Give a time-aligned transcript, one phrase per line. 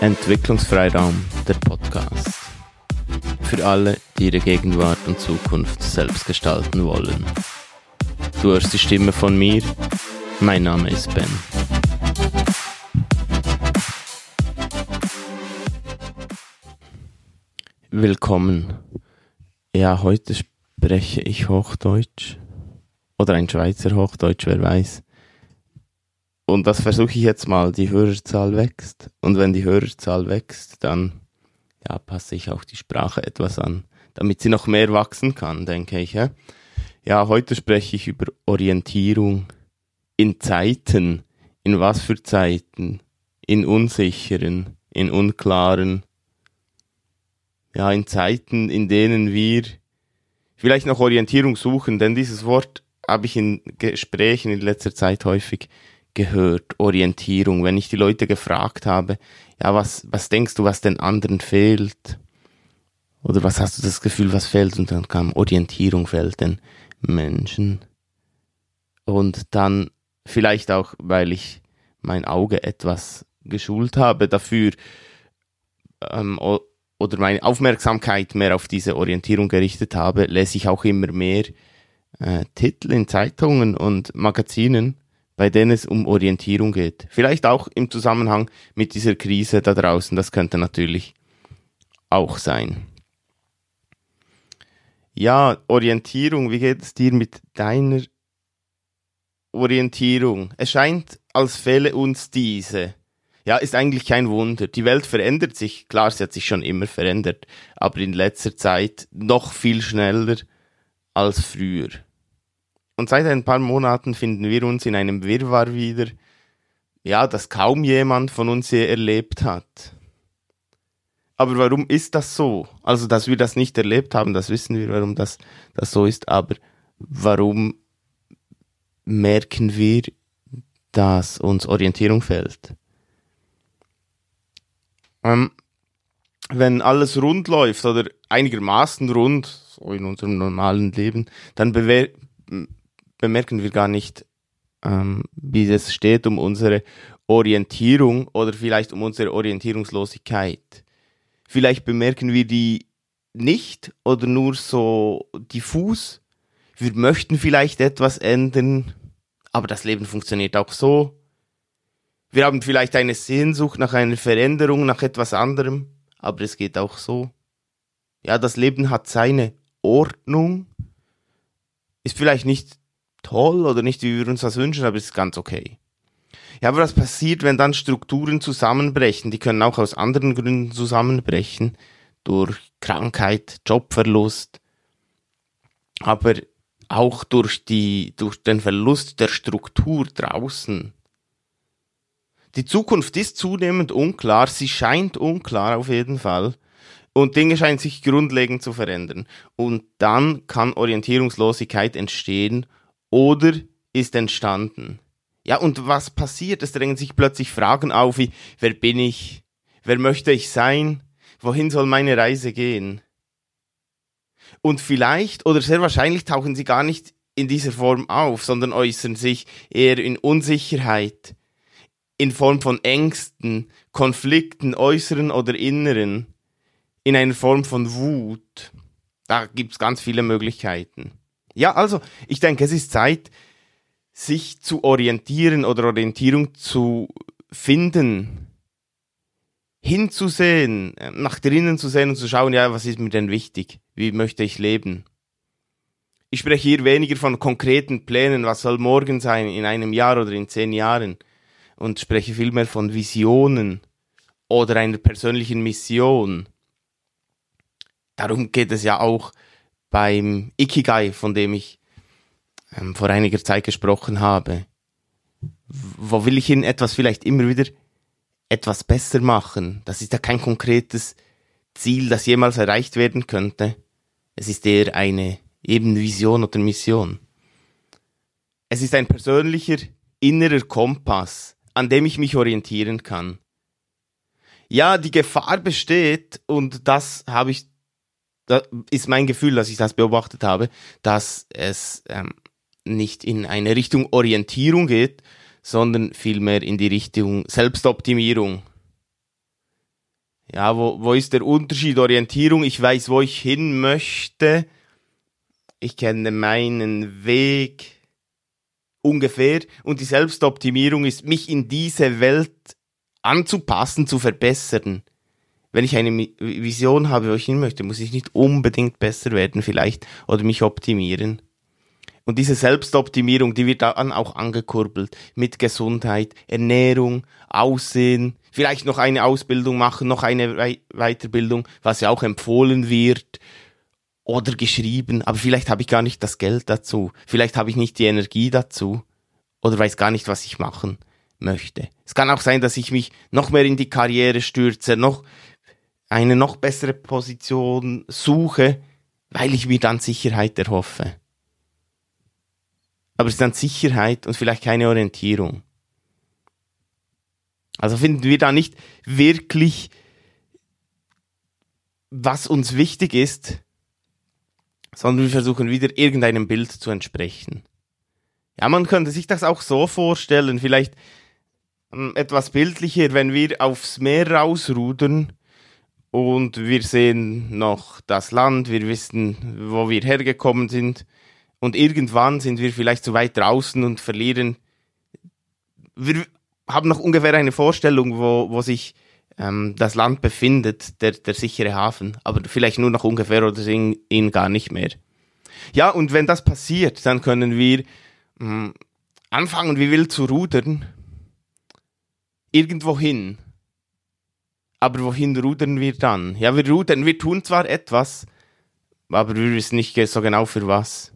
[0.00, 2.30] Entwicklungsfreiraum, der Podcast.
[3.42, 7.22] Für alle, die ihre Gegenwart und Zukunft selbst gestalten wollen.
[8.40, 9.62] Du hörst die Stimme von mir.
[10.40, 11.28] Mein Name ist Ben.
[17.90, 18.72] Willkommen.
[19.76, 22.38] Ja, heute spreche ich Hochdeutsch.
[23.18, 25.02] Oder ein Schweizer Hochdeutsch, wer weiß.
[26.50, 27.70] Und das versuche ich jetzt mal.
[27.70, 29.10] Die Hörerzahl wächst.
[29.20, 31.20] Und wenn die Hörerzahl wächst, dann
[31.88, 36.00] ja, passe ich auch die Sprache etwas an, damit sie noch mehr wachsen kann, denke
[36.00, 36.12] ich.
[36.12, 36.30] Ja,
[37.04, 39.46] ja heute spreche ich über Orientierung
[40.16, 41.22] in Zeiten.
[41.62, 43.00] In was für Zeiten?
[43.46, 46.02] In unsicheren, in unklaren.
[47.76, 49.62] Ja, in Zeiten, in denen wir
[50.56, 55.68] vielleicht noch Orientierung suchen, denn dieses Wort habe ich in Gesprächen in letzter Zeit häufig
[56.14, 57.64] gehört, Orientierung.
[57.64, 59.18] Wenn ich die Leute gefragt habe,
[59.62, 62.18] ja, was, was denkst du, was den anderen fehlt?
[63.22, 64.78] Oder was hast du das Gefühl, was fehlt?
[64.78, 66.60] Und dann kam Orientierung fehlt den
[67.00, 67.80] Menschen.
[69.04, 69.90] Und dann
[70.26, 71.60] vielleicht auch, weil ich
[72.00, 74.72] mein Auge etwas geschult habe dafür,
[76.10, 81.44] ähm, oder meine Aufmerksamkeit mehr auf diese Orientierung gerichtet habe, lese ich auch immer mehr
[82.18, 84.96] äh, Titel in Zeitungen und Magazinen,
[85.40, 87.06] bei denen es um Orientierung geht.
[87.08, 91.14] Vielleicht auch im Zusammenhang mit dieser Krise da draußen, das könnte natürlich
[92.10, 92.86] auch sein.
[95.14, 98.02] Ja, Orientierung, wie geht es dir mit deiner
[99.52, 100.52] Orientierung?
[100.58, 102.94] Es scheint, als fehle uns diese.
[103.46, 104.66] Ja, ist eigentlich kein Wunder.
[104.66, 105.88] Die Welt verändert sich.
[105.88, 107.46] Klar, sie hat sich schon immer verändert,
[107.76, 110.36] aber in letzter Zeit noch viel schneller
[111.14, 111.88] als früher.
[113.00, 116.04] Und seit ein paar Monaten finden wir uns in einem Wirrwarr wieder,
[117.02, 119.94] ja, das kaum jemand von uns je erlebt hat.
[121.38, 122.68] Aber warum ist das so?
[122.82, 125.38] Also, dass wir das nicht erlebt haben, das wissen wir, warum das,
[125.72, 126.56] das so ist, aber
[126.98, 127.76] warum
[129.06, 130.02] merken wir,
[130.92, 132.74] dass uns Orientierung fehlt?
[135.24, 135.52] Ähm,
[136.50, 141.74] wenn alles rund läuft oder einigermaßen rund, so in unserem normalen Leben, dann
[143.20, 144.26] bemerken wir gar nicht,
[144.82, 146.82] ähm, wie es steht um unsere
[147.26, 150.84] Orientierung oder vielleicht um unsere Orientierungslosigkeit.
[151.46, 152.86] Vielleicht bemerken wir die
[153.32, 156.20] nicht oder nur so diffus.
[156.76, 158.94] Wir möchten vielleicht etwas ändern,
[159.52, 161.20] aber das Leben funktioniert auch so.
[162.32, 165.88] Wir haben vielleicht eine Sehnsucht nach einer Veränderung, nach etwas anderem,
[166.18, 167.30] aber es geht auch so.
[168.24, 170.66] Ja, das Leben hat seine Ordnung,
[172.02, 172.79] ist vielleicht nicht
[173.22, 175.78] toll oder nicht, wie wir uns das wünschen, aber es ist ganz okay.
[176.60, 179.30] Ja, aber was passiert, wenn dann Strukturen zusammenbrechen?
[179.30, 181.76] Die können auch aus anderen Gründen zusammenbrechen.
[182.22, 184.60] Durch Krankheit, Jobverlust,
[186.00, 186.34] aber
[186.88, 190.92] auch durch die, durch den Verlust der Struktur draußen.
[192.56, 196.54] Die Zukunft ist zunehmend unklar, sie scheint unklar auf jeden Fall.
[197.12, 199.26] Und Dinge scheinen sich grundlegend zu verändern.
[199.56, 202.66] Und dann kann Orientierungslosigkeit entstehen
[203.10, 203.52] oder
[203.92, 205.00] ist entstanden.
[205.44, 206.62] Ja, und was passiert?
[206.62, 209.42] Es drängen sich plötzlich Fragen auf wie, wer bin ich?
[209.82, 211.02] Wer möchte ich sein?
[211.40, 213.00] Wohin soll meine Reise gehen?
[214.62, 219.16] Und vielleicht oder sehr wahrscheinlich tauchen sie gar nicht in dieser Form auf, sondern äußern
[219.16, 221.34] sich eher in Unsicherheit,
[222.18, 226.26] in Form von Ängsten, Konflikten, äußeren oder inneren,
[227.04, 228.72] in einer Form von Wut.
[229.26, 231.12] Da gibt's ganz viele Möglichkeiten.
[231.54, 233.30] Ja, also ich denke, es ist Zeit,
[234.12, 237.08] sich zu orientieren oder Orientierung zu
[237.50, 238.48] finden,
[239.82, 243.80] hinzusehen, nach drinnen zu sehen und zu schauen, ja, was ist mir denn wichtig?
[243.94, 245.04] Wie möchte ich leben?
[246.30, 250.30] Ich spreche hier weniger von konkreten Plänen, was soll morgen sein, in einem Jahr oder
[250.32, 251.16] in zehn Jahren,
[251.76, 253.80] und spreche vielmehr von Visionen
[254.48, 256.48] oder einer persönlichen Mission.
[258.16, 259.32] Darum geht es ja auch
[259.90, 261.80] beim Ikigai, von dem ich
[262.76, 264.66] ähm, vor einiger Zeit gesprochen habe.
[265.66, 267.64] Wo will ich hin etwas vielleicht immer wieder
[268.48, 269.82] etwas besser machen?
[269.84, 271.16] Das ist ja kein konkretes
[271.74, 273.76] Ziel, das jemals erreicht werden könnte.
[274.36, 277.20] Es ist eher eine eben Vision oder Mission.
[278.68, 279.78] Es ist ein persönlicher
[280.20, 283.38] innerer Kompass, an dem ich mich orientieren kann.
[284.68, 287.69] Ja, die Gefahr besteht, und das habe ich
[288.50, 290.70] da ist mein Gefühl, dass ich das beobachtet habe,
[291.02, 292.30] dass es ähm,
[292.84, 295.22] nicht in eine Richtung Orientierung geht,
[295.62, 298.62] sondern vielmehr in die Richtung Selbstoptimierung.
[300.52, 301.96] Ja, wo, wo ist der Unterschied?
[301.98, 304.66] Orientierung, ich weiß, wo ich hin möchte.
[305.78, 307.92] Ich kenne meinen Weg
[309.00, 309.60] ungefähr.
[309.84, 312.52] Und die Selbstoptimierung ist, mich in diese Welt
[313.22, 315.04] anzupassen, zu verbessern.
[315.72, 319.62] Wenn ich eine Vision habe, wo ich hin möchte, muss ich nicht unbedingt besser werden
[319.62, 321.42] vielleicht oder mich optimieren.
[322.24, 329.24] Und diese Selbstoptimierung, die wird dann auch angekurbelt mit Gesundheit, Ernährung, Aussehen, vielleicht noch eine
[329.24, 333.40] Ausbildung machen, noch eine Weiterbildung, was ja auch empfohlen wird
[334.24, 337.98] oder geschrieben, aber vielleicht habe ich gar nicht das Geld dazu, vielleicht habe ich nicht
[337.98, 339.02] die Energie dazu
[339.60, 340.98] oder weiß gar nicht, was ich machen
[341.40, 341.88] möchte.
[342.04, 345.24] Es kann auch sein, dass ich mich noch mehr in die Karriere stürze, noch
[346.10, 348.82] eine noch bessere Position suche,
[349.30, 351.16] weil ich mir dann Sicherheit erhoffe.
[353.16, 355.62] Aber es ist dann Sicherheit und vielleicht keine Orientierung.
[357.78, 358.74] Also finden wir da nicht
[359.04, 359.90] wirklich,
[362.10, 363.60] was uns wichtig ist,
[364.94, 367.62] sondern wir versuchen wieder irgendeinem Bild zu entsprechen.
[368.60, 370.94] Ja, man könnte sich das auch so vorstellen, vielleicht
[371.92, 375.32] ähm, etwas bildlicher, wenn wir aufs Meer rausrudern
[376.10, 381.06] und wir sehen noch das Land, wir wissen, wo wir hergekommen sind
[381.60, 384.56] und irgendwann sind wir vielleicht zu weit draußen und verlieren.
[385.94, 386.26] Wir
[386.68, 388.94] haben noch ungefähr eine Vorstellung, wo, wo sich
[389.38, 393.96] ähm, das Land befindet, der, der sichere Hafen, aber vielleicht nur noch ungefähr oder ihn,
[394.08, 394.90] ihn gar nicht mehr.
[395.72, 397.84] Ja, und wenn das passiert, dann können wir
[398.38, 398.74] mh, hm,
[399.30, 400.86] anfangen, wie wild zu rudern,
[402.52, 403.38] irgendwo hin.
[404.80, 406.36] Aber wohin rudern wir dann?
[406.36, 408.26] Ja, wir rudern, wir tun zwar etwas,
[409.10, 411.12] aber wir wissen nicht so genau für was.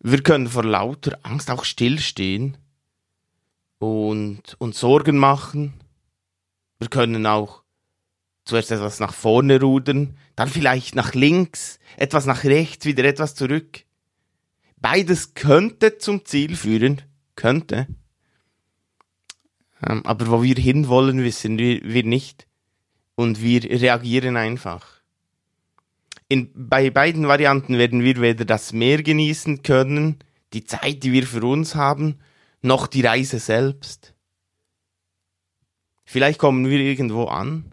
[0.00, 2.56] Wir können vor lauter Angst auch stillstehen
[3.78, 5.74] und uns Sorgen machen.
[6.78, 7.62] Wir können auch
[8.44, 13.84] zuerst etwas nach vorne rudern, dann vielleicht nach links, etwas nach rechts, wieder etwas zurück.
[14.76, 17.02] Beides könnte zum Ziel führen,
[17.36, 17.86] könnte.
[19.86, 22.46] Ähm, aber wo wir hinwollen, wissen wir, wir nicht.
[23.14, 24.86] Und wir reagieren einfach.
[26.28, 30.18] In, bei beiden Varianten werden wir weder das Meer genießen können,
[30.52, 32.18] die Zeit, die wir für uns haben,
[32.62, 34.14] noch die Reise selbst.
[36.04, 37.72] Vielleicht kommen wir irgendwo an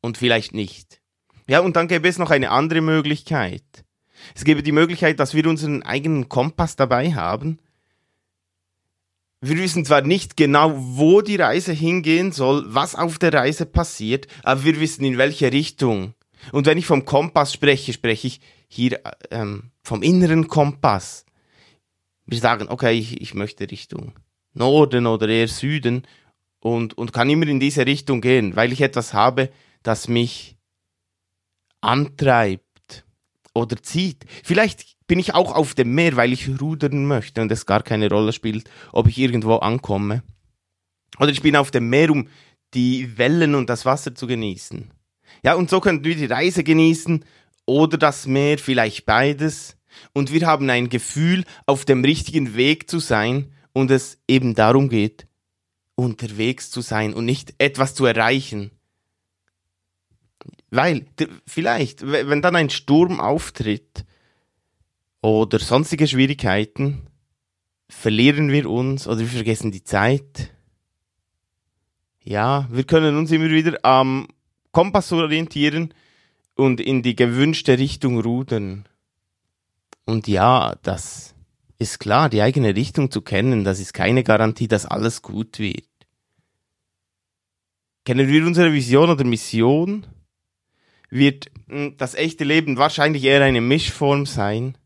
[0.00, 1.00] und vielleicht nicht.
[1.48, 3.84] Ja, und dann gäbe es noch eine andere Möglichkeit.
[4.34, 7.58] Es gäbe die Möglichkeit, dass wir unseren eigenen Kompass dabei haben
[9.42, 14.28] wir wissen zwar nicht genau, wo die Reise hingehen soll, was auf der Reise passiert,
[14.44, 16.14] aber wir wissen in welche Richtung.
[16.52, 19.00] Und wenn ich vom Kompass spreche, spreche ich hier
[19.32, 21.26] ähm, vom inneren Kompass.
[22.24, 24.12] Wir sagen, okay, ich, ich möchte Richtung
[24.54, 26.06] Norden oder eher Süden
[26.60, 29.50] und, und kann immer in diese Richtung gehen, weil ich etwas habe,
[29.82, 30.56] das mich
[31.80, 33.04] antreibt
[33.54, 34.24] oder zieht.
[34.44, 38.08] Vielleicht bin ich auch auf dem Meer, weil ich rudern möchte und es gar keine
[38.08, 40.22] Rolle spielt, ob ich irgendwo ankomme.
[41.18, 42.28] Oder ich bin auf dem Meer, um
[42.72, 44.90] die Wellen und das Wasser zu genießen.
[45.44, 47.26] Ja, und so könnten wir die Reise genießen
[47.66, 49.76] oder das Meer, vielleicht beides.
[50.14, 54.88] Und wir haben ein Gefühl, auf dem richtigen Weg zu sein und es eben darum
[54.88, 55.26] geht,
[55.94, 58.70] unterwegs zu sein und nicht etwas zu erreichen.
[60.70, 61.04] Weil,
[61.46, 64.06] vielleicht, wenn dann ein Sturm auftritt,
[65.22, 67.06] oder sonstige Schwierigkeiten,
[67.88, 70.50] verlieren wir uns oder wir vergessen die Zeit.
[72.22, 74.28] Ja, wir können uns immer wieder am
[74.72, 75.94] Kompass orientieren
[76.56, 78.84] und in die gewünschte Richtung rudern.
[80.04, 81.34] Und ja, das
[81.78, 85.86] ist klar, die eigene Richtung zu kennen, das ist keine Garantie, dass alles gut wird.
[88.04, 90.06] Kennen wir unsere Vision oder Mission?
[91.10, 94.76] Wird hm, das echte Leben wahrscheinlich eher eine Mischform sein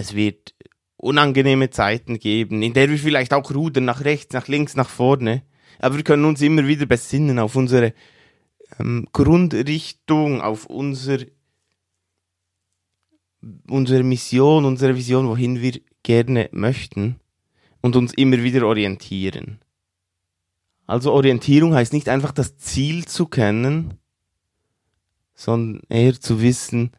[0.00, 0.54] es wird
[0.96, 5.42] unangenehme Zeiten geben, in der wir vielleicht auch rudern nach rechts, nach links, nach vorne.
[5.78, 7.92] Aber wir können uns immer wieder besinnen auf unsere
[8.78, 11.18] ähm, Grundrichtung, auf unser,
[13.68, 17.20] unsere Mission, unsere Vision, wohin wir gerne möchten
[17.82, 19.60] und uns immer wieder orientieren.
[20.86, 23.98] Also Orientierung heißt nicht einfach das Ziel zu kennen,
[25.34, 26.92] sondern eher zu wissen,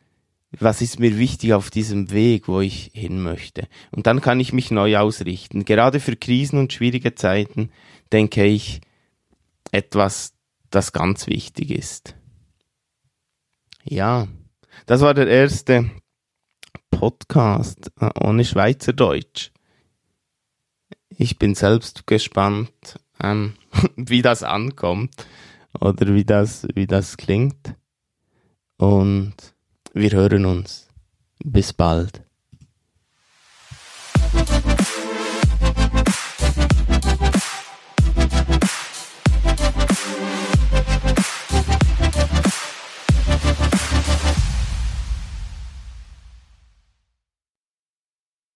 [0.60, 3.68] was ist mir wichtig auf diesem Weg, wo ich hin möchte.
[3.92, 5.64] Und dann kann ich mich neu ausrichten.
[5.64, 7.72] Gerade für Krisen und schwierige Zeiten
[8.12, 8.82] denke ich
[9.72, 10.34] etwas,
[10.70, 12.16] das ganz wichtig ist.
[13.84, 14.28] Ja,
[14.86, 15.90] das war der erste
[16.90, 19.52] Podcast äh, ohne Schweizerdeutsch.
[21.10, 23.54] Ich bin selbst gespannt, ähm,
[23.96, 25.28] wie das ankommt.
[25.80, 27.76] oder wie das, wie das klingt.
[28.78, 29.36] Und
[29.94, 30.88] wir hören uns.
[31.44, 32.22] Bis bald.